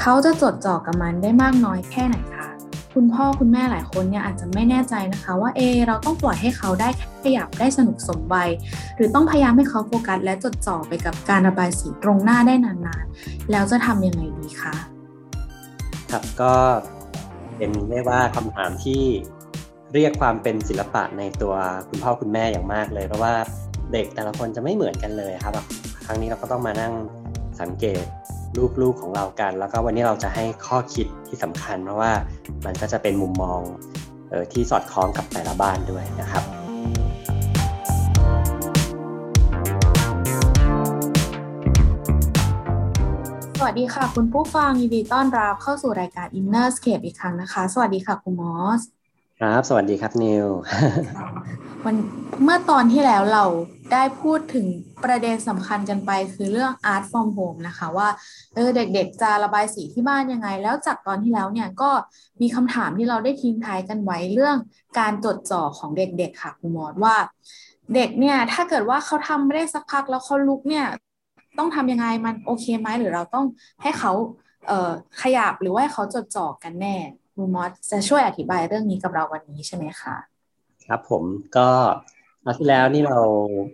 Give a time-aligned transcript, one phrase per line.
[0.00, 2.48] เขาจะจดจ่อกับมันได้มากน้อยแค่ไหนคะ
[2.94, 6.88] คุณพ่อคุณแม่หลายคนเนี่ยอาจจะไม่แน่ใจนะคะ ว่าเอเราต้องปล่อยให้เขาได้
[7.22, 8.50] ขยับได้สนุกสมวัย
[8.96, 14.74] หรือต้องพยายามให้เขาโฟกัสและจดจ่อไปกับการระบายสีตรงหน้าได้นานๆ แล้วจะทำยังไงดีคะ
[16.10, 16.52] ครับก็
[17.56, 19.02] เป็นเรียกว่าคำถามที่
[19.94, 21.54] เรียกความเป็นศิลปะในตัว
[21.88, 23.34] คุณพ่อคุณแม่อย่างมากเลย เพราะว่า
[23.92, 25.54] เด็กแต่ละคนจะไม่เหมือนกันเลยครับ
[26.06, 26.92] ครั้งนี้เราก็ต้องมานั่ง
[27.60, 28.04] สังเกต
[28.82, 32.12] ลูกๆของเรากัน แล้วก็วันนี้เราจะให้ข้อคิดที่สำคัญ เพราะว่า
[32.64, 33.60] มันก็จะเป็นมุมมอง
[34.34, 36.44] ออที่สอดคล้องกับแต่ละบ้านด้วยนะครับ
[43.58, 48.80] สวัสดีค่ะ คุณผู้ฟังยินดีต้อนรับเข้าสู่รายการ Innerscape อีกครั้งนะคะ สวัสดีค่ะคุณมอส
[49.40, 50.46] ครับ สวัสดีครับนิว
[51.84, 51.96] วัน
[52.44, 53.44] เมื่อตอนที่แล้วเรา
[53.92, 54.66] ได้พูดถึง
[55.04, 58.08] ประเด็นสำคัญกันไปคือเรื่อง art from home นะคะว่า
[58.54, 61.90] เออเด็กๆจะระบายสีที่บ้านยังไง แล้วจากตอนที่แล้วเนี่ยก็
[62.40, 64.56] มีคำถามที่เราได้ทิ้งท้ายกันไว้เรื่อง
[64.98, 67.16] การจดจ่อของเด็กๆค่ะคุณมอสว่า
[67.94, 70.86] เด็กเนี่ยถ้าเกิดว่าเขาทำไม่ได้สักพักแล้วเขาลุกเนี่ย
[71.58, 73.46] ต้องทำยังไงมันโอเคไหมหรือเราต้อง
[73.82, 74.12] ให้เขา
[74.68, 76.96] เออขยับหรือว่าให้เขาจดจ่อกันแน่
[77.34, 80.16] คุณมอสจะช่วยอธิบายเรื่องนี้กับเราวันนี้ใช่ไหมคะ
[80.86, 81.24] ครับผม
[81.56, 81.68] ก็
[82.44, 83.18] อาที่แล้วนี่เรา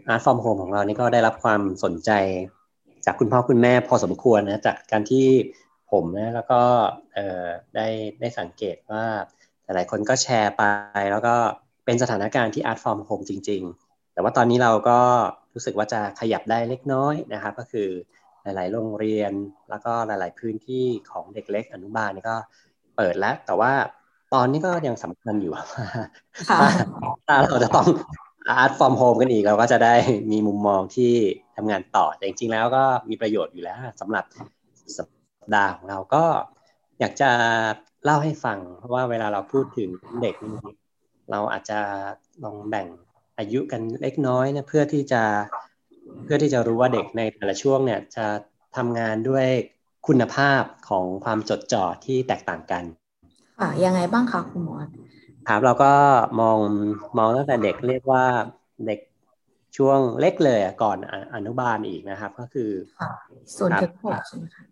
[0.08, 2.10] Art from Home ของเรานี่ก็ได้รับความสนใจ
[3.04, 5.26] จากคุณพ่อคุณแม่พอสมควรนะจากการที่
[5.92, 6.60] ผมนะแล้วก็
[7.14, 7.86] เออได้
[8.20, 9.04] ได้สังเกตว่า
[9.64, 10.62] หลายคนก็แชร์ไป
[11.10, 11.34] แล้วก็
[11.84, 15.00] เป็นสถานการณ์ที่ Art from Home จริง ๆ แต่ว่าตอนนี้เราก็
[15.54, 17.88] รู้สึกว่าจะขยับได้เล็กน้อยนะครับก็คือ
[18.42, 19.32] หลาย ๆ โรงเรียน
[19.70, 22.36] แล้วก็หลาย ๆ พื้นที่ของเด็กเล็กอนุบาลนี่ก็
[23.00, 23.72] เปิดแล้ว แต่ว่า
[24.34, 25.52] ตอนนี้ก็ยังสำคัญอยู่
[27.26, 27.86] ถ้าเราจะต้อง
[28.48, 29.94] Art from Home กันอีกเราก็จะได้
[30.32, 31.12] มีมุมมองที่
[31.56, 34.24] ทำงานต่อแต่จริงๆแล้วก็มีประโยชน์อยู่แล้วสำหรับ
[34.96, 35.08] สัป
[35.54, 36.24] ดาห์ของเราก็
[37.00, 37.30] อยากจะ
[38.04, 39.90] เล่าให้ฟัง เพราะว่าเวลาเราพูดถึง
[40.22, 40.34] เด็ก
[41.30, 41.78] เราอาจจะ
[42.44, 42.86] ลองแบ่ง
[43.38, 45.22] อายุกันเล็กน้อยนะเพื่อที่จะ
[46.24, 48.26] เพื่อที่จะรู้ว่าเด็กในแต่ละช่วงเนี่ยจะ
[48.76, 49.46] ทำงานด้วย
[50.06, 52.84] คุณภาพของความจดจ่อที่แตกต่างกัน
[53.60, 54.74] ค่ะยังไงบ้างคะคุณหมอ
[55.48, 55.92] ครับเราก็
[56.40, 56.58] มอง
[57.18, 58.24] มองตั้งแต่เด็กเรียกว่า
[58.86, 59.00] เด็ก
[59.76, 60.98] ช่วงเล็กเลยก่อน
[61.34, 62.70] อนุบาลอีกนะครับ ก็คือ
[63.56, 64.64] ส่วนถึงหกใช่ไหมคะ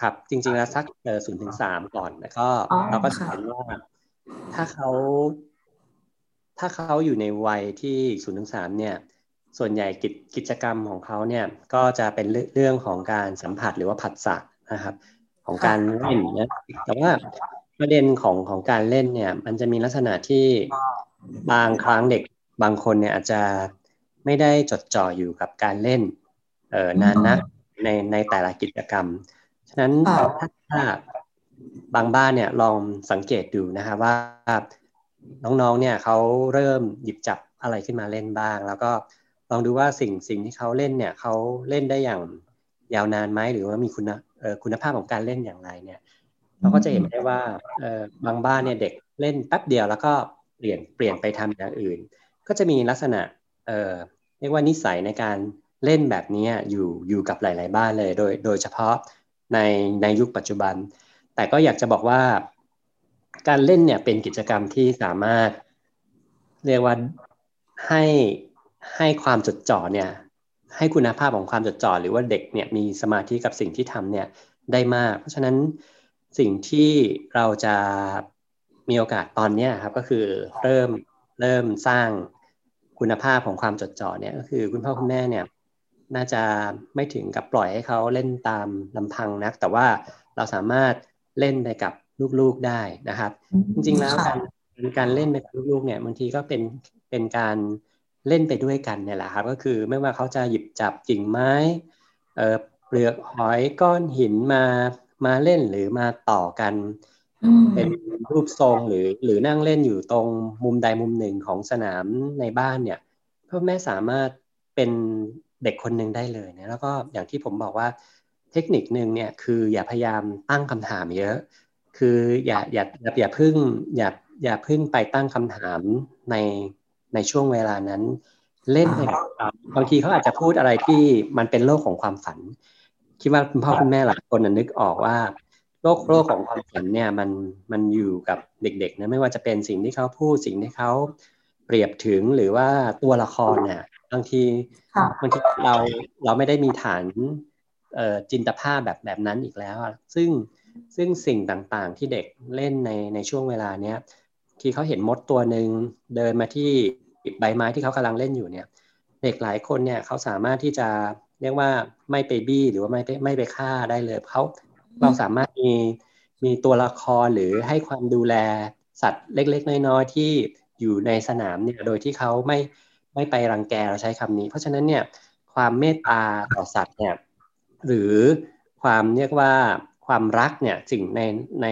[0.00, 0.84] ครับ จริงๆแล้วสัก
[1.24, 2.48] ศูนย์ถึงสามก่อนแล้วก็
[2.90, 3.62] เราก็เห็นว่า
[4.54, 4.90] ถ้าเขา
[6.58, 8.96] ถ้าเขาอยู่ในวัยที่ศูนย์ถึงสามเนี่ย
[9.58, 11.44] ส่วนใหญ่กิจกิจกรรมของเขาเนี่ย
[11.74, 14.36] ก็จะเป็นเรื่องของการสัมผัสหรือว่าผัสสะ
[14.72, 14.94] นะครับ
[15.46, 16.48] ของการเล่นนะ
[16.84, 17.10] แต่ว่า
[17.78, 20.46] ประเด็นของของการเล่นเนี่ย มันจะมีลักษณะที่
[21.52, 22.22] บางครั้งเด็ก
[22.62, 23.40] บางคนเนี่ยอาจจะ
[24.24, 26.02] ไม่ได้จดจ่ออยู่กับการเล่น
[26.72, 27.38] เออนานนัก
[27.84, 29.06] ในในแต่ละกิจกรรม
[29.68, 29.92] ฉะนั้น
[30.70, 30.80] ถ้า
[31.94, 32.76] บางบ้านเนี่ยลอง
[33.10, 34.14] สังเกตดูนะครับว่า
[35.44, 36.16] น้องๆ เนี่ยเขา
[36.54, 38.90] เริ่มหยิบจับอะไรขึ้นมาเล่นบ้าง แล้วก็
[39.50, 41.34] ลองดูว่าสิ่งสิ่งที่เขาเล่นเนี่ยเขา
[41.68, 42.20] เล่นได้อย่าง
[42.94, 44.10] ยาวนานไหมหรือว่ามีคุณ
[44.62, 46.00] คุณภาพของการเล่นอย่างไรเนี่ย
[46.60, 47.40] เราก็จะเห็นได้ว่า
[48.26, 50.12] บางบ้านเนี่ยเด็กเล่นแป๊บเดียวแล้วก็
[50.56, 51.98] เปลี่ยนเปลี่ยนไปทำอย่างอื่น
[52.48, 53.20] ก็จะมีลักษณะ
[53.66, 53.92] เออ
[54.40, 55.36] เรียกว่านิสัยในการ
[55.84, 58.94] เล่นแบบนี้อยู่อยู่กับหลาย ๆ บ้านเลยโดยโดยเฉพาะ
[59.54, 59.58] ใน
[60.02, 60.74] ในยุคปัจจุบัน
[61.34, 62.22] แต่ก็อยากจะบอกว่า
[63.48, 65.50] การเล่นเนี่ยเป็นกิจกรรมที่สามารถ
[66.66, 66.94] เรียกว่า
[67.88, 68.04] ให้
[68.96, 70.10] ให้ความจดจ่อเนี่ย
[70.76, 74.26] ให้คุณภาพของความจดจ่อหรือว่าเด็กเนี่ยมีสมาธิกับสิ่งที่ทำเนี่ย
[74.72, 75.56] ได้มาก เพราะฉะนั้น
[76.38, 76.90] สิ่งที่
[77.34, 77.76] เราจะ
[78.90, 80.24] มีโอกาสตอนนี้ครับก็คือ
[80.62, 80.90] เริ่ม
[81.40, 82.08] เริ่มสร้าง
[83.00, 85.44] คุณภาพของความจดจ่อเนี่ยก็คือคุณพ่อคุณแม่เนี่ย
[86.16, 86.42] น่าจะ
[86.94, 89.86] ไม่ถึงกับปล่อยให้เขาเล่นตามลำพังนัก แต่ว่า
[90.36, 90.94] เราสามารถ
[91.38, 91.92] เล่นไปกับ
[92.40, 93.32] ลูกๆได้นะครับ
[93.74, 94.38] จริงๆแล้วการ
[94.98, 96.62] การเล่นไปกับลูกๆเนี่ยบางทีก็เป็น
[97.10, 97.56] เป็นการ
[97.90, 101.52] เล่นไปด้วยกันเนี่ยแหละครับก็คือไม่ว่าเขาจะหยิบจับกิ่งไม้
[102.36, 104.64] เอ่อเปลือกหอยก้อนหินมา
[105.26, 106.74] มาเล่นหรือมาต่อกัน
[107.74, 107.88] เป็น
[108.30, 110.26] รูปทรงหรือหรือนั่งเล่นอยู่ตรง
[110.64, 112.06] มุมใดมุมหนึ่งของสนาม
[112.40, 112.98] ในบ้านเนี่ย
[113.48, 114.28] พ่อแม่สามารถ
[114.76, 114.90] เป็น
[115.64, 117.88] เด็กคนหนึ่งได้เลยนะแล้วก็อย่างที่ผมบอกว่า
[118.52, 121.36] เทคนิคหนึ่งเนี่ยคืออย่าพยายามตั้งคำถามเยอะ
[121.98, 122.84] คืคืออย่าอย่า
[123.18, 123.54] อย่าพึ่ง
[123.96, 124.08] อย่า
[124.44, 125.80] อย่าพึ่งไปตั้งคำถาม
[126.30, 126.36] ใน
[127.14, 128.02] ในช่วงเวลานั้น
[128.72, 129.00] เล่นไป
[129.76, 131.02] บางทีเขาอาจจะพูดอะไรที่
[131.38, 132.38] มันเป็นโลกของความฝัน
[133.22, 135.16] คิดว่าคุณพ่อคุณแม่หลายคนนึกออกว่า
[135.82, 137.30] โลกโลกของความฝันเนี่ยมัน
[137.72, 140.90] มันอยู่กับเด็กๆนะไม่ว่าจะเป็นสิ่งที่เขาพูดสิ่งที่เขา
[141.66, 142.68] เปรียบถึงหรือว่า
[143.02, 143.82] ตัวละครเนี่ย
[144.12, 144.42] บางที
[145.20, 145.74] บางทีเรา
[146.24, 147.04] เราไม่ได้มีฐาน
[148.30, 149.76] จินตภาพแบบแบบนั้นอีกแล้ว
[150.14, 150.28] ซึ่ง
[150.96, 152.26] ซึ่งสิ่งต่างๆที่เด็ก
[152.56, 153.98] เล่นในในช่วงเวลาเนี้ย
[154.60, 155.68] ที่เขาเห็นมดตัวหนึ่ง
[156.16, 156.70] เดินมาที่
[157.40, 158.66] ใบไม้ที่เขากำลังเล่นอยู่เนี่ย
[159.22, 160.88] เด็กหลายคนเนี่ยเขาสามารถที่จะ
[161.40, 161.70] เรียกว่า
[162.10, 164.42] ไม่ไปบี้หรือว่าไม่ไม่ไปฆ่าได้เลยเขา
[165.00, 165.72] เราสามารถมี
[166.44, 168.34] มีตัวละครหรือให้ความดูแล
[169.02, 170.30] สัตว์เล็ก ๆ น้อยๆที่
[170.80, 172.58] อยู่ในสนามเนี่ยโดยที่เขาไม่
[173.14, 175.02] ไม่ไปรังแกเราใช้คำนี้ เพราะฉะนั้นเนี่ย
[175.54, 176.22] ความเมตตา
[176.54, 177.14] ต่อสัตว์เนี่ย
[177.86, 178.12] หรือ
[178.82, 179.52] ความเรียกว่า
[180.06, 181.20] ความรักเนี่ยสิ่งใน
[181.62, 181.68] ใน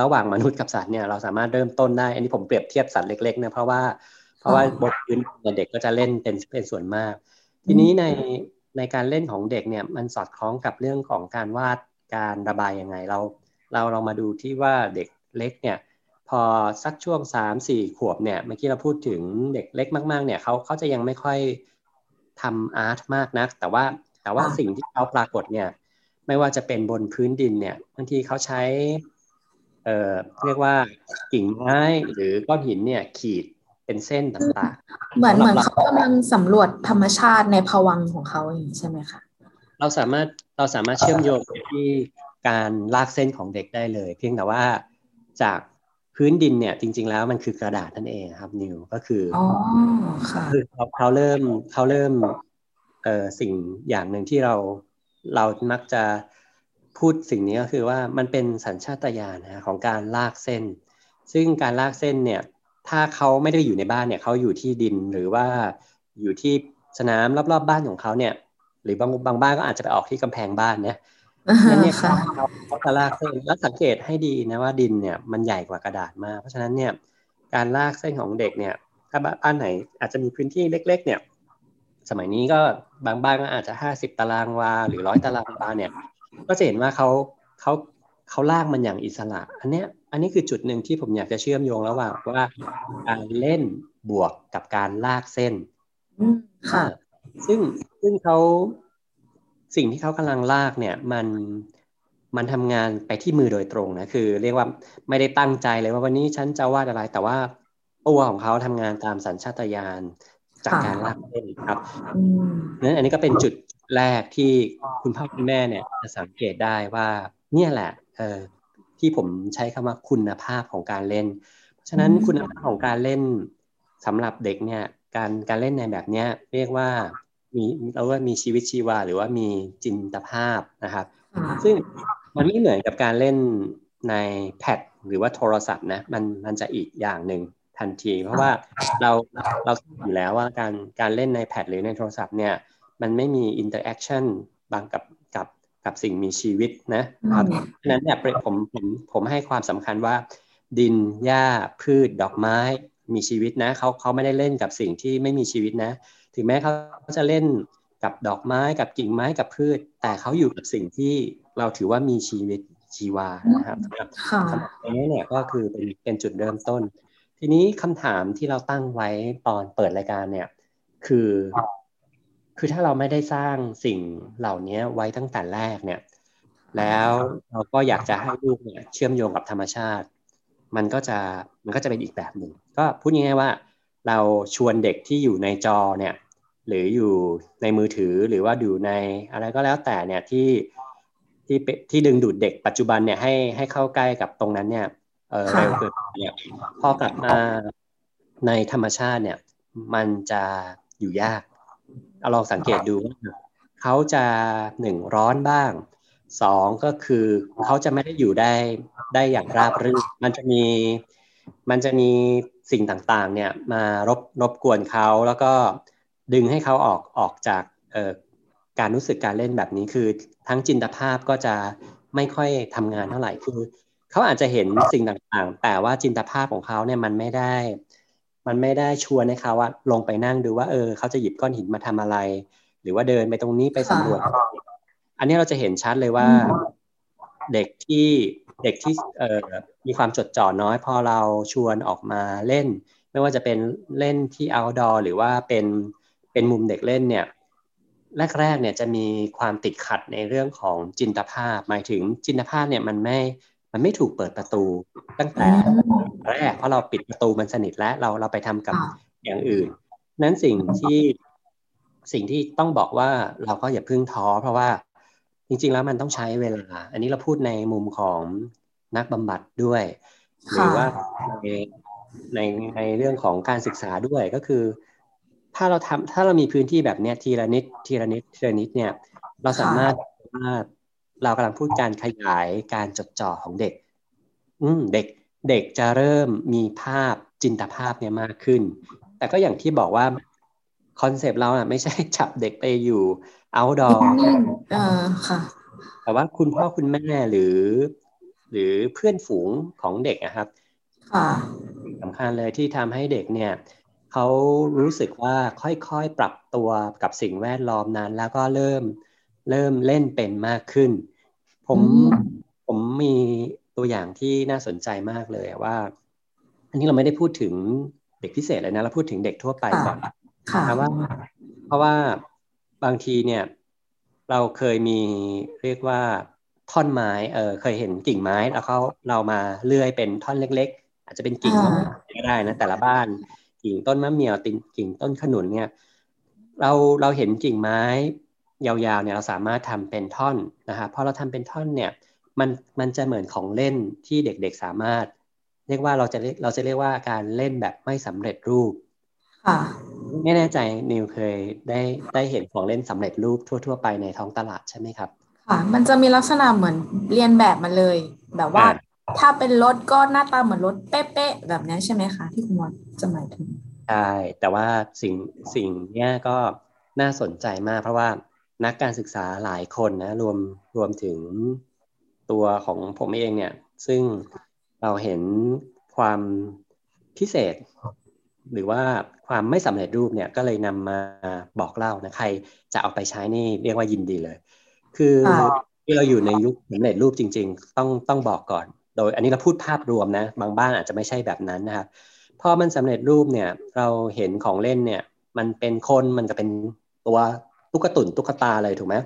[0.00, 3.82] ระหว่างมนุษย์กับสัตว์เนี่ยเราสามารถเริ่มต้นได้ อันนี้ผมเปรียบเทียบสัตว์เล็กๆนะเพราะว่า
[4.40, 5.18] เพราะว่าบทพื้น
[5.56, 7.14] เด็กก็จะเล่นเป็นเป็นส่วนมาก
[7.66, 8.04] ทีนี้ใน
[8.76, 11.78] ในการเล่นของเด็กเนี่ยมันสอดคล้องกับเรื่องของการวาด
[12.16, 13.18] การระบายยังไงเรา
[13.72, 15.08] เราเรามาดูที่ว่าเด็ก
[15.38, 15.78] เล็กเนี่ย
[16.28, 16.42] พอ
[16.84, 19.22] สักช่วงสามสี่ขวบเนี่ยเมื่อกี้เราพูดถึง
[19.54, 21.38] เด็กเล็กมากๆเนี่ยเขาเขาจะยังไม่ค่อย
[22.42, 23.84] ทำอาร์ตมากนัก แต่ว่า
[24.22, 25.68] แต่ว่าสิ่งที่เขาปรากฏเนี่ย
[26.26, 28.62] ไม่ว่าจะเป็นบนพื้นดินเนี่ยบางทีเขาใช้
[29.84, 30.12] เอ่อ
[30.44, 30.74] เรียกว่า
[31.32, 31.80] กิ่งไม้
[32.12, 33.44] หรือก้อนหินเนี่ยขีด
[33.90, 39.20] เป็นเส้นต่างๆ เหมือนเหมือนเขากำลังสำรวจธรรมชาติในภวังของเขาอย่างนี้ใช่ไหมคะ
[39.80, 40.26] เราสามารถ
[40.58, 41.86] เราสามารถเชื่อมโยงไปที่
[42.48, 44.62] การลากเส้นของเด็กได้เลย เพียงแต่ว่า
[45.42, 45.58] จาก
[46.16, 49.46] พื้นดินเนี่ยจริง ๆ แล้วมันคือกระดาษนั่นเองครับนิวก็คืออ๋อ
[50.30, 51.40] ค่ะคือเขาเขาเริ่ม
[51.72, 52.12] เขาเริ่ม
[53.04, 53.52] เอ่อสิ่ง
[53.88, 54.54] อย่างหนึ่งที่เรา
[55.34, 56.02] เรามักจะ
[56.98, 60.64] พูดสิ่งนี้ก็คือว่ามันเป็นสัญชาตญาณนะของการลากเส้น
[61.32, 62.42] ซึ่งการลากเส้นเนี่ย
[62.90, 65.46] ถ้าเขาไม่ได้อยู่ในบ้านเนี่ยเขาอยู่ที่ดินหรือว่า
[66.22, 66.54] อยู่ที่
[66.98, 68.32] สนามรอบๆบบ้านของเขาเนี่ย
[68.84, 70.98] หรือบางบางบ้านก็อาจจะไปออกที่กำแพงบ้านเนี่ย
[71.70, 72.12] นั่นเนี่ยเขา
[72.66, 76.92] เขาจะลากเส้นแล้วสังเกตให้ดีนะว่าดินเนี่ยมันใหญ่กว่ากระดาษมากเพราะฉะนั้นเนี่ย
[77.54, 78.74] การลากเส้นของเด็กเนี่ย
[79.10, 79.66] ถ้าบ้านไหน
[80.00, 81.20] อาจจะมีพื้นที่เล็ก ๆ เนี่ย
[82.10, 82.60] สมัยนี้ก็
[83.06, 85.90] บางบ้านก็อาจจะห้าสิบตารางวาหรือร้อยตารางวาเนี่ย
[86.48, 87.08] ก็จะเห็นว่าเขา
[87.60, 87.72] เขา
[88.30, 92.44] เขาลากมันอย่างอิสระ อันเนี้ย อันนี้คือจุดหนึ่งที่ผมอยากจะเชื่อมโยงระหว่างว่า
[93.08, 93.62] การเล่น
[94.10, 95.54] บวกกับการลากเส้น
[96.72, 96.84] ค่ะ
[97.46, 97.60] ซึ่ง
[98.00, 98.36] ซึ่งเขา
[99.76, 101.26] สิ่งที่เขากำลังลากเนี่ย มัน
[102.36, 104.66] มันทำงานไปที่มือโดยตรงนะคือ เรียกว่า
[105.08, 107.36] ไม่ได้ตั้งใจเลยว่าวันนี้ฉันจะวาดอะไร แต่ว่า
[108.08, 110.02] ตัวของเขาทำงานตามสัญชาตญาณ
[110.64, 111.78] จากการลากเส้นครับ
[112.82, 113.54] นั้นอันนี้ก็เป็นจุด
[113.96, 114.52] แรกที่
[115.02, 117.08] คุณพ่อคุณแม่เนี่ยจะสังเกตได้ว่า
[117.54, 118.38] เนี่ยแหละ เออ
[119.00, 121.26] ที่ผมใช้คำว่าคุณภาพของการเล่น
[121.74, 123.22] เพราะฉะนั้นคุณภาพของการเล่น
[124.06, 124.82] สำหรับเด็กเนี่ย
[125.16, 126.88] การการเล่นในแบบเนี้ยเรียกว่า
[127.56, 127.64] มี
[127.94, 129.48] เราว่ามีชีวิตชีวา หรือว่ามี
[129.84, 131.06] จินตภาพนะครับ
[131.64, 131.74] ซึ่ง
[132.36, 133.36] มันไม่เหมือนกับการเล่น
[134.10, 134.14] ใน
[134.58, 137.42] แพดหรือว่าโทรศัพท์นะมันมันจะอีกอย่างหนึ่ง
[137.78, 138.50] ทันที เพราะว่า
[139.02, 139.10] เรา
[139.64, 142.52] เราอยู่แล้วว่าการการเล่นใน pad หรือในโทรศัพท์เนี่ย
[143.02, 144.24] มันไม่มี interaction
[144.72, 145.19] บางกับกับกับ
[146.02, 147.02] สิ่งมีชีวิตนะ
[147.32, 147.44] ครับ
[147.82, 150.14] ฉะนั้นเนี่ยผมผมผมให้ความสำคัญว่า
[150.78, 150.94] ดิน
[151.24, 151.46] หญ้า
[151.82, 152.58] พืชดอกไม้
[153.14, 155.92] มีชีวิตนะเขาเขาไม่ได้เล่นกับสิ่งที่ไม่มีชีวิตนะ
[156.34, 156.72] ถึงแม้เขา
[157.16, 157.44] จะเล่น
[158.02, 161.14] กับดอกไม้กับกิ่งไม้กับพืช แต่เขาอยู่กับสิ่งที่
[161.58, 162.60] เราถือว่ามีชีวิต
[162.96, 164.08] ชีวานะครับสำหรับ
[164.82, 166.82] ตรงนี้เนี่ยก็คือเป็นเป็นจุดเริ่มต้น
[167.38, 169.08] ทีนี้คำถามที่เราตั้งไว้
[169.46, 170.48] ตอนเปิดรายการเนี่ย
[171.06, 171.28] คือ
[172.58, 173.98] คือถ้าเราไม่ได้สร้างสิ่ง
[174.38, 176.00] เหล่านี้ไว้ตั้งแต่แรกเนี่ย
[176.78, 177.10] แล้ว
[177.50, 180.06] เราก็อยากจะให้ลูกเนี่ยเชื่อมโยงกับธรรมชาติ
[180.76, 181.18] มันก็จะ
[181.64, 183.50] มันก็จะเป็นอีกแบบหนึ่งก็พูดง่ายๆว่า
[184.08, 184.18] เรา
[184.54, 186.14] ชวนเด็กที่อยู่ในจอเนี่ย
[186.68, 187.12] หรืออยู่
[187.62, 188.90] ในมือถือหรือว่าอยู่ใน
[189.32, 190.48] อะไรก็แล้วแต่เนี่ยที่
[191.46, 191.58] ที่
[191.90, 194.86] ที่ดึงดูดเด็กปัจจุบันเนี่ยให้ให้เข้าใกล้กับตรงนั้นเนี่ย
[195.54, 196.34] เร็วเกินเนี่ย
[196.80, 197.34] พอกลับมา
[198.46, 199.38] ในธรรมชาติเนี่ย
[199.94, 200.42] มันจะ
[201.00, 201.42] อยู่ยาก
[202.20, 203.14] เอาลองสังเกตดูว่า
[203.82, 204.24] เขาจะ
[204.80, 205.72] หนึ่งร้อนบ้าง
[206.42, 207.26] สองก็คือ
[207.66, 208.52] เขาจะไม่ได้อยู่ได้
[209.14, 210.64] ได้อย่างราบรื่นมันจะมี
[211.70, 212.10] มันจะมี
[212.70, 215.52] สิ่งต่างๆเนี่ยมารบรบกวนเขาแล้วก็
[216.34, 217.62] ดึงให้เขาออกออกจาก
[217.92, 218.10] เอ่อ
[218.80, 220.08] การรู้สึกการเล่นแบบนี้คือ
[220.48, 221.54] ทั้งจินตภาพก็จะ
[222.16, 223.58] ไม่ค่อยทำงานเท่าไหร่คือ
[224.10, 227.54] เขาอาจจะเห็นสิ่งต่างๆ แต่ว่าจินตภาพของเขาเนี่ยมันไม่ได้
[228.46, 232.16] มันไม่ได้ชวนให้เขาว่าลงไปนั่งดูว่าเออเขาจะหยิบก้อนหินมาทำอะไร
[232.82, 234.20] หรือว่าเดินไปตรงนี้ไปสำรวจ
[235.18, 236.28] อันนี้เราจะเห็นชัดเลยว่า
[237.52, 238.06] เด็กที่
[238.64, 239.40] เด็กที่เอ่อ
[239.86, 241.20] มีความจดจ่อน้อย พอเรา
[241.52, 242.66] ชวนออกมาเล่น
[243.10, 243.58] ไม่ว่าจะเป็น
[243.98, 245.66] เล่นที่ outdoor หรือว่าเป็น
[246.32, 247.26] เป็นมุมเด็กเล่นเนี่ย
[248.38, 249.06] แรกๆเนี่ยจะมี
[249.38, 253.18] ความติดขัดในเรื่องของจินตภาพ หมายถึงจินตภาพเนี่ยมันไม่
[253.72, 254.64] มันไม่ถูกเปิดประตู
[255.18, 255.48] ตั้งแต่
[256.28, 258.76] แรกเพราะเราปิดประตูมันสนิทแล้วเราเราไปทำกับ
[259.24, 259.68] อย่างอื่น
[260.22, 260.98] นั้นสิ่งที่
[262.12, 263.08] สิ่งที่ต้องบอกว่า
[263.44, 264.68] เราก็อย่าพึ่งท้อ เพราะว่า
[265.48, 268.20] จริง ๆ แล้วมันต้องใช้เวลา อันนี้เราพูดในมุมของ
[268.96, 269.84] นักบำบัดด้วย
[270.52, 270.86] หรือว่า
[271.44, 271.48] ใน
[272.34, 272.40] ใน
[272.76, 274.62] ในเรื่องของการศึกษาด้วยก็คือ
[275.56, 278.92] ถ้าเราทำถ้าเรามีพื้นที่แบบเนี้ยทีละนิดทีละนิดทีละนิดเนี่ย
[279.42, 279.94] เราสามารถ
[280.34, 280.52] ว่า
[281.22, 283.72] เรากำลังพูดการขยายการจดจ่อของเด็ก
[284.62, 285.06] อืมเด็ก
[285.48, 288.62] เด็กจะเริ่มมีภาพจินตภาพเนี่ยมากขึ้น
[289.18, 290.06] แต่ก็อย่างที่บอกว่า
[291.00, 293.02] คอนเซปต์เราอะไม่ใช่จับเด็กไปอยู่
[293.56, 294.00] outdoor
[294.72, 295.38] เออค่ะ
[296.02, 297.58] แต่ว่าคุณพ่อคุณแม่หรือ
[298.52, 299.48] หรือเพื่อนฝูง
[299.82, 300.48] ของเด็กนะครับ
[301.12, 301.28] ค่ะ
[302.02, 303.52] สำคัญเลยที่ทำให้เด็กเนี่ย
[304.12, 304.26] เขา
[304.80, 306.68] รู้สึกว่าค่อยๆปรับตัว
[307.02, 308.82] กับสิ่งแวดล้อมนั้น แล้วก็เริ่ม
[309.48, 310.90] เริ่มเล่นเป็นมากขึ้น
[311.68, 311.80] ผม
[312.66, 313.14] ผมมี
[313.76, 315.76] ตัวอย่างที่น่าสนใจมากเลยว่า
[316.70, 317.54] อันนี้เราไม่ได้พูดถึง
[318.20, 319.98] เด็กพิเศษเลยนะเราพูดถึงเด็กทั่วไปก่อน
[320.64, 320.88] เพราะว่า
[321.66, 321.94] เพราะว่า
[322.84, 323.44] บางทีเนี่ย
[324.30, 325.00] เราเคยมี
[325.62, 326.00] เรียกว่า
[326.70, 328.78] ท่อนไม้เออเคยเห็นกิ่งไม้แล้วเขา
[329.08, 331.54] เรามาเลื่อยเป็นท่อนเล็ก ๆ อาจจะเป็นกิ่ง
[332.14, 333.06] ก็ได้นะแต่ละบ้าน
[333.62, 335.68] กิ่งต้นมะเมียวติงกิ่งต้นขนุนเนี่ย
[336.60, 337.80] เราเราเห็นกิ่งไม้
[338.66, 340.36] ยาวๆเนี่ยเราสามารถทำเป็นท่อน
[340.70, 341.90] นะครับพอเราทำเป็นท่อนเนี่ย
[342.38, 342.48] มัน
[342.80, 343.74] มันจะเหมือนของเล่น
[344.06, 345.04] ที่เด็กๆสามารถ
[345.68, 348.72] เรียกว่าเราจะเรียกเราจะเรียกว่าการเล่นแบบไม่สำเร็จรูป
[349.46, 349.58] ค่ะ
[350.22, 350.58] ไม่แน่ใจ
[350.92, 351.36] นิวเคย
[351.68, 351.80] ได้
[352.14, 355.10] ได้เห็นของเล่นสำเร็จรูปทั่ว ๆ ไปในท้องตลาดใช่ไหมครับ
[355.48, 356.76] ค่ะมันจะมีลักษณะเหมือน
[357.12, 357.96] เรียนแบบมาเลย
[358.36, 358.66] แบบว่า
[359.18, 362.68] ถ้าเป็นรถก็หน้าตาเหมือนรถเป๊ะๆแบบนี้ใช่ไหมคะที่คุณมอ
[363.00, 363.46] จะหมายถึง
[363.88, 364.66] ใช่แต่ว่า
[365.02, 365.14] สิ่ง
[365.54, 366.36] สิ่งเนี้ยก็
[367.00, 368.08] น่าสนใจมากเพราะว่า
[368.64, 370.36] นักการศึกษาหลายคนนะรวม
[370.76, 371.18] รวมถึง
[372.30, 373.52] ตัวของผมเองเนี่ย
[373.86, 374.02] ซึ่ง
[374.82, 375.20] เราเห็น
[375.96, 376.20] ความ
[377.18, 377.54] พิเศษ
[378.52, 378.82] หรือว่า
[379.26, 380.98] ความไม่สำเร็จรูปเนี่ยก็เลยนำมา
[381.60, 382.26] บอกเล่านะใคร
[382.72, 384.36] จะเอาไปใช้นี่เรียกว่ายินดีเลย
[384.96, 385.16] คือ
[385.84, 391.86] ที่เราอยู่ในยุคสำเร็จรูปจริง ๆ ต้องต้องบอกก่อน โดยอันนี้เราพูดภาพรวมนะ บางบ้านอาจจะไม่ใช่แบบนั้นนะครับ
[392.40, 395.02] พอมันสำเร็จรูปเนี่ย เราเห็นของเล่นเนี่ย
[395.38, 396.48] มันเป็นคนมันจะเป็น
[397.06, 397.18] ตัว
[397.72, 398.96] ตุ๊กตุนตุ๊กตาเลยถูกไหม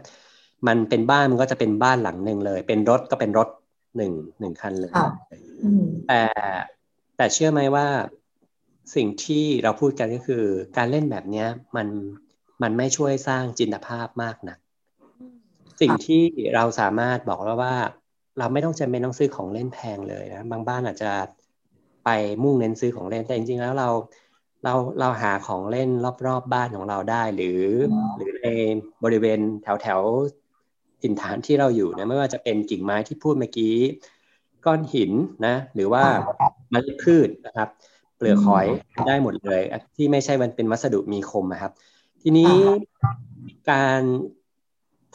[0.67, 3.49] มันเป็นบ้านมันก็จะเป็นบ้านหลังหนึ่งเลย เป็นรถก็เป็นรถ
[3.97, 4.93] หนึ่งหนึ่งคันเลย
[6.09, 6.23] แต่
[7.17, 7.87] แต่เชื่อไหมว่า
[8.95, 10.45] สิ่งที่เราพูดกันก็คือ
[10.77, 11.89] การเล่นแบบเนี้ยมัน
[12.63, 14.57] มันไม่ช่วยสร้างจินตภาพมากนะ
[15.81, 16.23] สิ่งที่
[16.55, 17.75] เราสามารถบอกแล้วว่า
[18.39, 21.13] เราไม่ต้องจำเป็นต้องซื้อของเล่นแพงเลยนะบางบ้านอาจจะ
[22.05, 22.11] ไป
[22.43, 23.89] มุ่งเน้นซื้อของเล่นแต่จริงๆแล้วเรา
[24.65, 27.63] เราเราหาของเล่นรอบๆบบ้านของเราได้ หรือ
[28.17, 28.49] หรือใน
[29.05, 30.01] บริเวณแถวแถว
[31.03, 33.75] ถิ่นฐานที่เราอยู่นะไม่ว่าจะเป็นกิ่งไม้ที่พูดเมื่อกี้
[34.67, 35.13] ก้อนหิน
[35.47, 36.03] นะ หรือว่า
[36.71, 37.69] เมล็ดพืชนะครับ
[38.17, 38.67] เปลือกหอย
[39.07, 39.63] ได้หมดเลย
[39.97, 41.73] ที่ไม่ใช่มันเป็นวัสดุมีคมนะครับ
[42.23, 42.55] ทีนี้
[43.71, 44.01] การ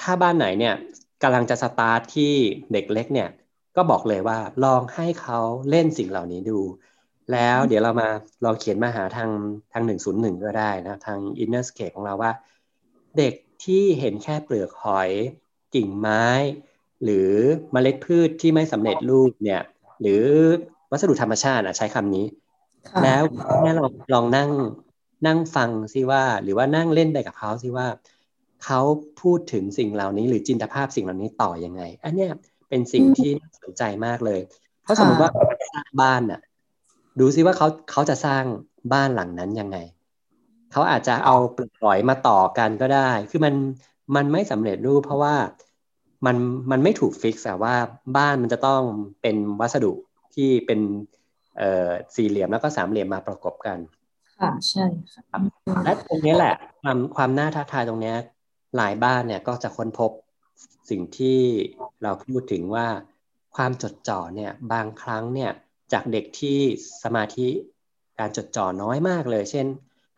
[0.01, 0.75] ถ้าบ้านไหนเนี่ย
[1.23, 2.33] กำลังจะสตาร์ทที่
[2.71, 3.29] เด็กเล็กเนี่ย
[3.75, 5.39] ก็บอกเลยว่าลองให้เขา
[5.69, 6.59] เล่นสิ่งเหล่านี้ดู
[7.33, 8.09] แล้วเดี๋ยวเรามา
[8.45, 9.29] ลองเขียนมาหาทาง
[9.73, 12.31] ทางหนึ่งศูนย์หนึ่งก็ได้นะทาง inner scape ของเราว่า
[13.17, 13.33] เด็ก
[13.63, 15.09] ที่เห็นแค่เปลือกหอย
[15.75, 16.25] กิ่งไม้
[17.03, 17.31] หรือ
[17.71, 19.61] เมล็ดพืชที่ไม่สำเร็จรูปเนี่ย
[20.01, 20.23] หรือ
[20.91, 22.25] วัสดุธรรมชาติใช้คำนี้
[23.03, 23.23] แล้ว
[23.61, 24.49] แม่ลองลองนั่ง
[25.27, 27.87] นั่งฟังซิว่า หรือว่านั่งเล่นไปกับเขาซิว่า
[28.65, 28.81] เขา
[29.21, 32.27] พูดถึงสิ่งเหล่านี้ หรือจินตภาพสิ่งเหล่านี้ต่อยังไง อันนี้
[32.69, 34.41] เป็นสิ่งที่น่าสนใจมากเลย
[34.83, 35.31] เพราะสมมติว่า
[35.73, 36.41] สร้างบ้านอะ
[37.19, 38.43] ดูซิว่าเขาเขาจะสร้าง
[38.93, 39.77] บ้านหลังนั้นยังไง
[40.71, 41.35] เขาอาจจะเอา
[41.81, 43.55] ปล่อยมาต่อกันก็ได้ คือมัน
[44.15, 45.35] มันไม่สำเร็จรูปเพราะว่า
[46.25, 46.35] มัน
[46.71, 47.75] มันไม่ถูกฟิกแต่ว่า
[48.17, 48.81] บ้านมันจะต้อง
[49.21, 49.91] เป็นวัสดุ
[50.35, 50.79] ที่เป็น
[51.57, 53.77] เอ่อสี่เหลี่ยมแล้วก็สามเหลี่ยมมาประกบกัน
[54.39, 55.23] ค่ะใช่ค่ะ
[55.83, 58.13] และตรงนี้แหละความความน่าท้าทายตรงนี้
[58.77, 60.11] หลายบ้านเนี่ยก็จะค้นพบ
[60.89, 61.39] สิ่งที่
[62.03, 62.87] เราพูดถึงว่า
[63.55, 65.51] ความจดจ่อเนี่ยบางครั้งเนี่ย
[65.93, 66.59] จากเด็กที่
[67.03, 67.47] สมาธิ
[68.19, 69.65] การจดจ่อน้อยมากเลย เช่น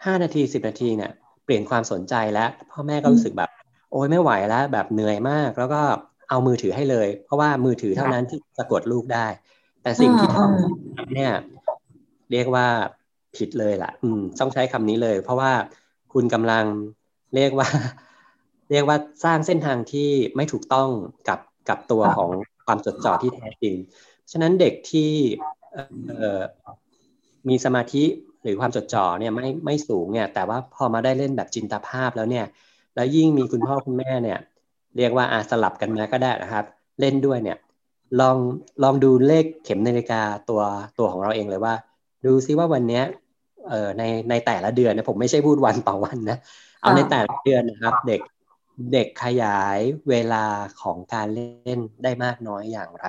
[0.05, 1.11] ห้านาทีสิบนาทีเนี่ย
[1.45, 3.49] เปลี่ยนความสนใจแล้ว พ่อแม่ก็รู้สึกแบบ
[3.91, 5.81] โอ้ยไม่ไหวแล้วแบบเหนื่อยมาก แล้วก็
[6.29, 9.27] เอามือถือให้เลย เพราะว่ามือถือเท่านั้นที่สะกดลูกได้
[9.81, 11.31] แต่สิ่งที่ทำเนี่ย
[12.31, 12.67] เรียกว่า
[13.35, 15.51] ผิดเลยล่ะ อืม ต้องใช้คำนี้เลย เพราะว่า
[16.13, 16.65] คุณกำลัง
[17.35, 17.67] เรียกว่า
[18.71, 20.89] เรียกว่าสร้างเส้นทางที่ไม่ถูกต้อง
[21.27, 22.29] กับกับตัวของ
[22.65, 23.75] ควความจดจ่อที่แท้จริง
[24.31, 25.11] ฉะนั้นเด็กที่
[27.47, 28.03] มีสมาธิ
[28.43, 32.45] หรือความจดจ่อเนี่ยไม่ไม่สูงเนี่ย แต่ว่าพอมาได้เล่นแบบจินตภาพแล้วเนี่ย
[32.95, 34.39] แล้วยิ่งมีคุณพ่อคุณแม่เนี่ย
[34.97, 36.65] เรียกว่าอาสลับกันมาก็ได้นะครับ
[36.99, 37.57] เล่นด้วยเนี่ย
[38.19, 38.37] ลอง
[38.83, 40.61] ลองดูเลขเข็มนาฬิกาตัว
[40.99, 41.73] ตัวของเราเองเลยว่า
[42.25, 43.03] ดูซิว่าวันเนี้ย
[43.69, 46.37] เอ่อในในแต่ละเดือนนะผมไม่ใช่พูดวันต่อวันนะ
[46.81, 48.21] เอาในแต่ละเดือนนะครับ เด็ก
[48.93, 50.45] เด็กขยายเวลา
[50.81, 53.07] ของการเล่นได้มากน้อยอย่างไร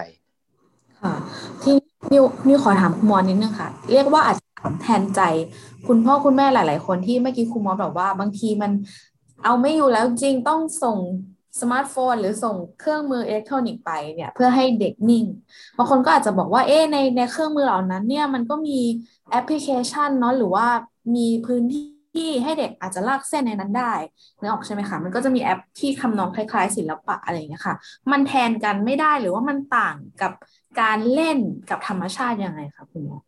[1.03, 1.15] ค่ะ
[1.63, 1.75] ที่
[2.13, 4.45] นิวนิวขอถามคุณมอสนิดนึงค่ะ เรียกว่าอาจจะ
[4.83, 5.21] แทนใจ
[5.87, 8.73] คุณพ่อคุณแม่หลาย ๆ คนที่เมื่อกี้คุณมอสบอกว่า บางทีมัน
[9.45, 10.99] เอาไม่อยู่แล้วจึงต้องส่ง
[11.61, 15.25] สมาร์ทโฟนหรือส่งเครื่องมืออิเล็กทรอนิกส์ไปเนี่ยเพื่อให้เด็กนิ่ง
[15.77, 18.79] บางคนก็อาจจะบอกว่าเอ๊ในในเครื่องมือเหล่านั้นเนี่ยมันก็มี
[19.31, 20.67] แอปพลิเคชันเนาะหรือว่า
[21.17, 23.93] มีพื้นที่ ที่ให้เด็กอาจจะลากเส้นในนั้นได้
[24.41, 27.77] นึกออกใช่ไหมคะมันก็จะมีแอปที่คำนองคล้าย ๆ ศิลปะอะไรอย่างเงี้ยค่ะ
[28.13, 30.33] มันแทนกันไม่ได้หรือว่ามันต่างกับ
[30.81, 31.39] การเล่น
[31.71, 33.19] กับธรรมชาติยังไงคะคุณหมอ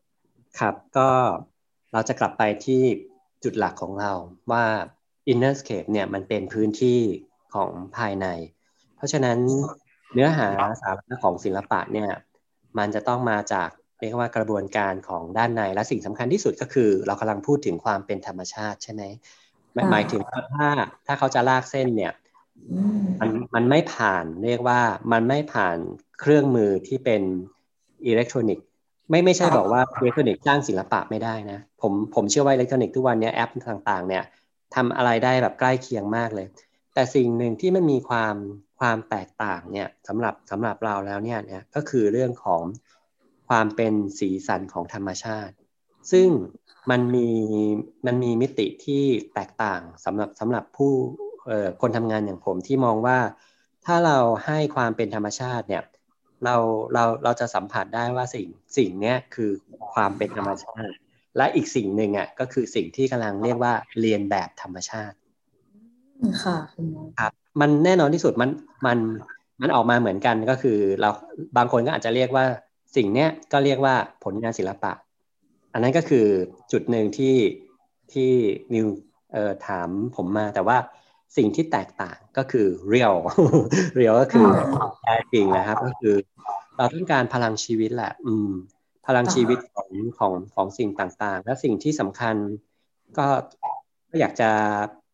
[0.59, 1.09] ครับก็
[1.93, 2.83] เราจะกลับไปที่
[3.45, 4.13] จุดหลักของเรา
[4.53, 4.65] ว่า
[5.33, 7.01] inner scape เนี่ยมันเป็นพื้นที่
[7.55, 8.27] ของภายใน
[8.97, 9.39] เพราะฉะนั้น
[10.15, 10.49] เนื้อหา
[10.81, 12.11] สาระของศิลปะเนี่ย
[12.79, 13.69] มันจะต้องมาจาก
[14.05, 19.03] เรียกว่ากระบวนการของด้านในและสิ่งสำคัญที่สุดก็คือ เรากำลังพูดถึงความเป็นธรรมชาติใช่ไหม
[19.93, 20.69] หมายถึงว่าถ้า
[21.07, 22.13] ถ้าเขาจะลากเส้นเนี่ย
[23.21, 24.81] มันมันไม่ผ่านเรียกว่า
[25.13, 25.77] มันไม่ผ่าน
[26.21, 27.23] เครื่องมือที่เป็น
[28.07, 28.67] อิเล็กทรอนิกส์
[29.11, 34.25] ไม่ไม่ใช่บอกว่าอิเล็กทรอนิกส์สร้างศิลปะไม่ได้นะผมผมเชื่อว่าอิเล็กทรอนิกส์ทุกวันนี้แอปต่าง ๆ เนี่ย
[34.75, 36.47] ทำอะไรได้แบบใกล้เคียงมากเลย
[36.95, 38.35] แต่สิ่งหนึ่งที่มันมีความ
[38.81, 42.63] ความแตกต่างเนี่ยสำหรับสำหรับเราแล้วเนี่ยเนี่ยก็คือเรื่องของ
[43.49, 45.55] ความเป็นสีสันของธรรมชาติ
[46.13, 46.29] ซึ่ง
[46.91, 47.29] มันมี
[48.07, 50.93] มันมีมิติที่แตกต่างสำหรับสำหรับผู้
[51.81, 53.19] คนทำงานอย่างผมที่มองว่า
[53.87, 55.83] ถ้าเราให้ความเป็นธรรมชาติเนี่ย
[56.45, 56.57] เรา
[56.95, 58.47] เราเราจะสัมผัสได้ว่าสิ่ง
[58.77, 59.51] สิ่งนี้คือ
[59.95, 60.95] ความเป็นธรรมชาติ
[61.37, 65.17] และอีกสิ่งหนึ่งอะก็คือสิ่งที่กำลังเรียกว่าเรียนแบบธรรมชาติ
[66.45, 66.59] ค่ะ
[67.19, 68.51] ครับมันแน่นอนที่สุดมัน
[68.87, 68.99] มัน
[69.61, 71.11] มันออกมาเหมือนกันก็คือเรา
[71.57, 72.45] บางคนก็อาจจะเรียกว่า
[72.97, 74.93] สิ่งเนี้ยก็เรียกว่าผลงานศิลปะ
[75.73, 76.27] อันนั้นก็คือ
[76.73, 77.37] จุดหนึ่งที่
[78.13, 78.31] ที่
[78.75, 78.87] นิว
[79.33, 80.79] เอ่อถามผมมาแต่ว่า
[81.37, 83.15] สิ่งที่แตกต่างก็คือเรียล
[83.97, 84.47] เรียลก็คือ
[85.03, 86.15] แท้จริงนะครับ ก็คือ
[86.77, 88.51] เราต้องการพลังชีวิตแหละ อืม
[89.07, 92.35] พลังชีวิตของของของสิ่งต่างๆ และสิ่งที่สำคัญ
[93.19, 93.27] ก็
[94.11, 94.51] ก็อยากจะ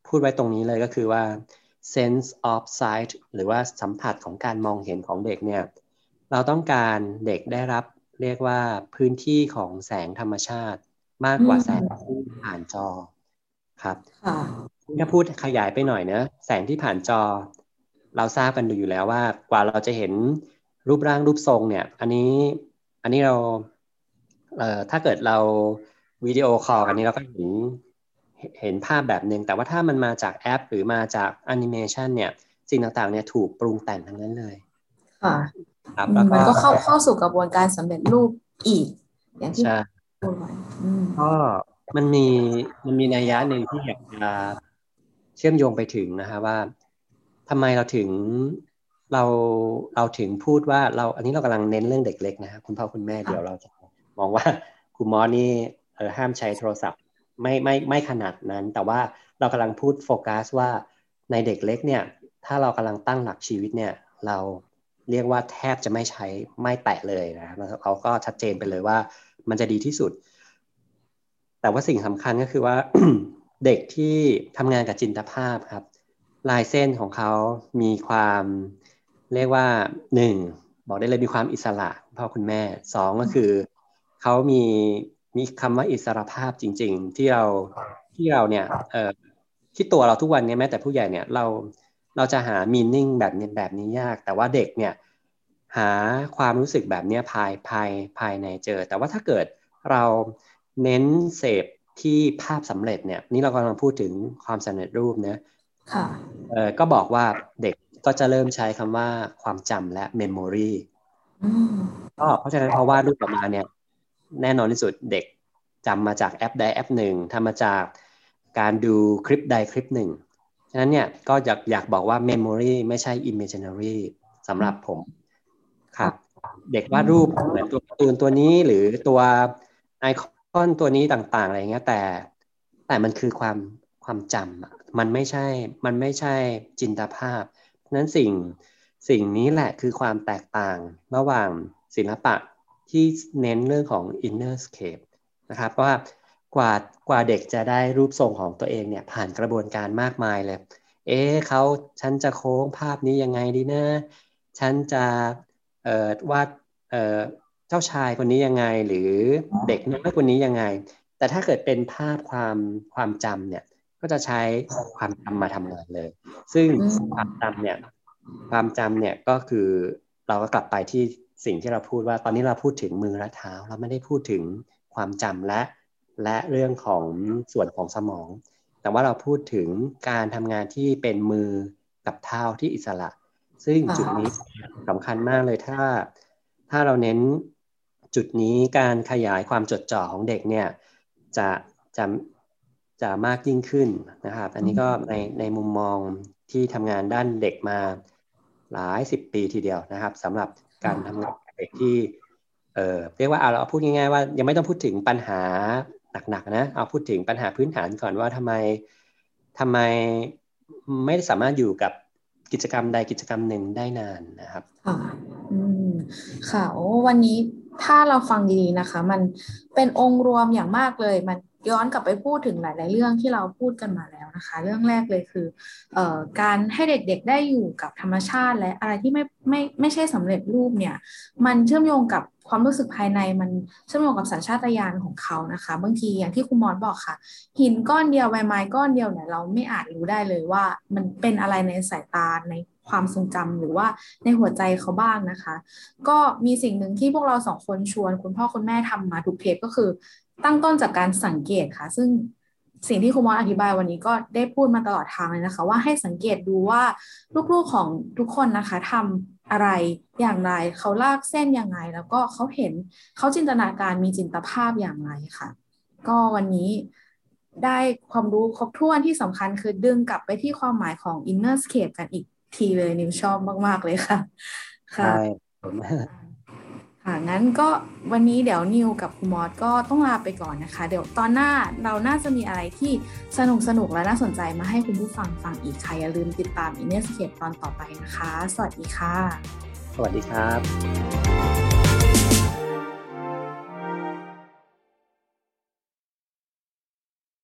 [0.08, 1.22] พูดไว้ตรงนี้เลยก็คือว่า
[1.94, 5.62] sense of sight หรือว่าสัมผัสของการมองเห็นของเด็กเนี่ย
[6.32, 7.84] เราต้องการเด็กได้รับ
[8.22, 8.60] เรียกว่า
[8.94, 10.80] พื้นที่ของแสงธรรมชาติ
[11.26, 12.86] มากกว่าแสงที่ผ่านจอ
[13.82, 13.96] ครับ
[14.98, 17.22] ถ้าพูดขยายไปหน่อยนะแสงที่ผ่านจอ
[18.16, 20.12] เราทราบกันดีอยู่แล้วว่ากว่าเราจะเห็น
[20.88, 22.32] รูปร่างรูปทรงเนี่ย อันนี้
[23.02, 23.34] อันนี้เรา
[24.58, 25.36] เอ่อถ้าเกิดเรา
[26.26, 27.50] วิดีโอคอลกันนี้เราก็เห็น
[28.60, 32.30] เห็นภาพแบบหนึ่งแต่ว่าถ้ามันมาจากแอป หรือมาจากแอนิเมชันเนี่ย
[32.70, 34.56] สิ่งต่างๆเนี่ยถูกปรุงแต่งทั้งนั้นเลย
[35.84, 38.30] ค่ะครับแล้วก็มันก็เข้าเข้าสู่กระบวนการสำเร็จรูป
[38.68, 38.86] อีก
[39.40, 39.64] อย่างที่
[40.22, 40.50] พูดไว้
[41.20, 41.30] ก็
[41.96, 42.26] มันมี
[42.86, 44.30] มันมีนัยยะหนึ่งที่อยากจะ
[45.36, 46.56] เชื่อมโยงไปถึงนะฮะว่า
[47.50, 48.08] ทำไมเราถึง
[49.12, 49.24] เรา
[49.96, 53.68] เราถึงพูดว่าเราอันนี้เรากำลังเน้นเรื่องเด็กเล็กนะครับคุณพ่อคุณแม่เดี๋ยวเราจะ
[54.18, 54.44] มองว่า
[54.96, 55.50] คุณมอนี่
[55.96, 57.00] เออห้ามใช้โทรศัพท์
[57.42, 59.00] ไม่ไม่ไม่ขนาดนั้น แต่ว่า
[59.40, 60.68] เรากำลังพูดโฟกัสว่า
[61.30, 62.02] ในเด็กเล็กเนี่ย
[62.46, 63.92] ถ้าเรากำลังตั้งหลักชีวิตเนี่ย
[64.26, 64.36] เรา
[65.10, 66.26] เรียกว่าแทบจะไม่ใช้
[66.62, 68.96] ไม่แตะเลยนะเขาก็ชัดเจนไปเลยว่า
[69.48, 70.12] มันจะดีที่สุด
[71.60, 72.76] แต่ว่าสิ่งสำคัญก็คือว่า
[73.64, 74.16] เด็กที่
[74.56, 75.84] ทำงานกับจินตภาพครับ
[76.50, 77.30] ลายเส้นของเขา
[77.82, 78.44] มีความ
[79.34, 79.66] เรียกว่า
[80.14, 80.34] หนึ่ง
[80.88, 82.62] บอกได้เลยมีความอิสระพ่อคุณแม่
[82.94, 83.50] สองก็คือ
[84.22, 84.62] เขามี
[85.36, 87.44] มีคำว่าอิสระภาพจริง ๆ ที่เรา
[88.16, 89.10] ที่เราเนี่ยเอ่อ
[89.76, 91.44] ที่ตัวเราทุกวันนี้แม้แต่ผู้ใหญ่เนี่ยเรา
[92.16, 94.92] เราจะหามีนิ่งแบบนี้แบบนี้ยาก แต่ว่าเด็กเนี่ย
[95.76, 95.90] หา
[96.36, 99.46] ความรู้สึกแบบนี้ภายภายภายในเจอ แต่ว่าถ้าเกิด
[99.90, 100.04] เรา
[100.82, 101.04] เน้น
[101.38, 101.64] เสพ
[102.00, 104.12] ที่ภาพสำเร็จเนี่ยนี่เรากำลังพูดถึง
[104.44, 105.38] ความสำเร็จรูปเนะ
[105.92, 106.06] ค่ะ
[106.50, 107.24] เออก็บอกว่า
[107.62, 107.74] เด็ก
[108.06, 109.08] ก็จะเริ่มใช้คำว่า
[109.42, 110.72] ความจำและเมมโมรี
[112.20, 113.66] ก็เพราะฉะนั้นพอวาดรูปออกมาเนี่ย
[114.42, 115.24] แน่นอนที่สุดเด็ก
[115.86, 117.82] จำมาจากแอปใดแอปหนึ่งทำมาจาก
[118.58, 118.96] การดู
[119.26, 120.10] คลิปใดคลิปหนึ่ง
[120.70, 123.96] ฉะนั้นเนี่ยก็อยากอยากบอกว่า memory ไม่ใช่ imaginary
[124.48, 125.00] สำหรับผม
[125.98, 126.12] ครับ
[126.72, 129.20] เด็กวาดรูปเหมือนการ์ตูนตัวนี้หรือตัว
[130.00, 130.22] ไอค
[130.60, 132.00] อนตัวนี้ต่าง ๆ อะไรเงี้ยแต่
[132.86, 133.56] แต่มันคือความ
[134.04, 135.46] ความจำมันไม่ใช่
[135.84, 136.34] มันไม่ใช่
[136.80, 137.42] จินตภาพ
[137.94, 138.30] นั้นสิ่ง
[139.08, 140.78] สิ่งนี้แหละคือความแตกต่าง
[141.16, 141.48] ระหว่าง
[141.96, 142.34] ศิลปะ
[142.90, 143.04] ที่
[143.40, 145.02] เน้นเรื่องของ inner scape
[145.50, 145.92] นะครับว่า
[146.56, 146.72] กว่า
[147.08, 150.58] กว่าเด็กจะได้รูปทรงของตัวเองเนี่ยผ่านกระบวนการมากมายเลย
[151.08, 151.62] เอ๊เขา
[152.00, 153.84] ฉันจะโค้งภาพนี้ยังไงดีนะ
[154.58, 155.04] ฉันจะ
[155.84, 156.48] เอ่อวาด
[156.90, 157.18] เอ่อ
[157.68, 159.12] เจ้าชายคนนี้ยังไง หรือ
[159.68, 160.62] เด็กน้อยคนนี้ยังไง
[161.18, 162.56] แต่ถ้าเกิดเป็นภาพความ
[162.94, 163.64] ความจำเนี่ย
[164.00, 164.40] ก็จะใช้
[164.96, 166.08] ความจำมาทำงานเลย
[166.54, 166.66] ซึ่ง
[167.14, 167.76] ความจำเนี่ย
[168.50, 169.68] ความจำเนี่ยก็คือ
[170.28, 171.02] เราก็กลับไปที่
[171.44, 174.42] สิ่งที่เราพูดว่าตอนนี้เราพูดถึงมือและเท้า เราไม่ได้พูดถึง
[174.94, 175.60] ความจำและ
[176.22, 177.04] และเรื่องของ
[177.52, 178.28] ส่วนของสมอง
[178.82, 179.68] แต่ว่าเราพูดถึง
[180.08, 181.50] การทำงานที่เป็นมือ
[182.06, 183.10] กับเท้าที่อิสระ
[183.66, 184.28] ซึ่งจุดนี้
[184.88, 185.80] สำคัญมากเลยถ้า
[186.70, 187.18] ถ้าเราเน้น
[188.14, 190.66] จุดนี้การขยายความจดจ่อของเด็กเนี่ย
[191.36, 191.48] จะ
[191.96, 192.04] จะ
[193.02, 193.88] จะมากยิ่งขึ้น
[194.26, 195.98] นะครับ อันนี้ก็ในในมุมมอง
[196.50, 197.78] ที่ทำงานด้านเด็กมา
[198.72, 200.48] หลายสิบปีทีเดียวนะครับสำหรับ
[200.84, 201.96] การทำงานเด็กที่
[202.76, 205.42] เออเรียกว่าเอาเราพูดง่ายๆว่ายังไม่ต้องพูดถึงปัญหา
[206.30, 208.52] หนักๆนะเอาพูดถึงปัญหาพื้นฐานก่อนว่าทำไม
[209.58, 209.78] ทำไม
[211.06, 211.92] ไม่สามารถอยู่กับ
[212.52, 214.98] กิจกรรมใดกิจกรรมหนึ่งได้นานนะครับค่ะ
[215.52, 215.92] อืม
[216.50, 217.38] ค่ะโอ้วันนี้
[217.84, 219.20] ถ้าเราฟังดีๆนะคะ มัน
[219.74, 221.38] เป็นองค์รวมอย่างมากเลย มัน
[221.70, 225.46] ย้อนกลับไปพูดถึงหลาย ๆ เรื่องที่เราพูดกันมาแล้วนะคะ เรื่องแรกเลยคือ
[225.94, 230.94] เอ่อการให้เด็ก ๆ ได้อยู่กับธรรมชาติและอะไรที่ไม่ไม่ไม่ใช่สำเร็จรูปเนี่ย
[231.46, 233.50] มันเชื่อมโยงกับ ความรู้สึกภายในมัน
[233.86, 237.16] เชื่อมโยงกับสัญชาตญาณของเขานะคะ บางทีอย่างที่คุณมอสบอกค่ะ
[237.60, 242.54] หินก้อนเดียวใบไม้ก้อนเดียวเนี่ยเราไม่อาจรู้ได้เลยว่า มันเป็นอะไรในสายตาใน
[242.88, 243.86] ความทรงจำหรือว่า
[244.24, 245.54] ในหัวใจเขาบ้างนะคะ
[246.08, 249.88] ก็มีสิ่งหนึ่งที่พวกเราสองคนชวน คุณพ่อคุณแม่ทำมาทุกเทปก็คือ
[250.44, 252.08] ตั้งต้นจากการสังเกตค่ะ ซึ่ง
[252.88, 256.82] สิ่งที่คุณมอสอธิบายวันนี้ก็ได้พูดมาตลอดทางเลยนะคะ ว่าให้สังเกตดูว่า
[257.52, 257.88] ลูกๆของ
[258.18, 259.68] ทุกคนนะคะทำอะไร
[260.20, 262.72] อย่างไร เขาลากเส้นอยังไงแล้วก็เขาเห็น
[263.16, 265.48] เขาจินตนาการมีจินตภาพอย่างไรค่ะ
[266.08, 266.70] ก็วันนี้
[267.64, 267.78] ได้
[268.12, 272.24] ความรู้ครบถ้วนที่สำคัญคือดึงกลับไปที่ความหมายของ inner scape กันอีก
[272.56, 274.18] ทีเลยนิวชอบมาก ๆ เลยค่ะ
[274.96, 275.10] ค่ะ
[277.10, 277.68] ค่ะงั้นก็
[278.12, 281.50] วันนี้เดี๋ยวนิวกับคุณมอสก็ต้องลาไปก่อนนะคะ เดี๋ยวตอนหน้า
[281.84, 282.92] เราน่าจะมีอะไรที่
[283.38, 289.14] สนุกสนุกและน่าสนใจมาให้คุณผู้ฟังฟังอีกค่ะ อย่าลืมติดตามอินเนสเคปตอนต่อไปนะคะ สวัสดีค่ะ
[289.94, 291.39] สวัสดีครับ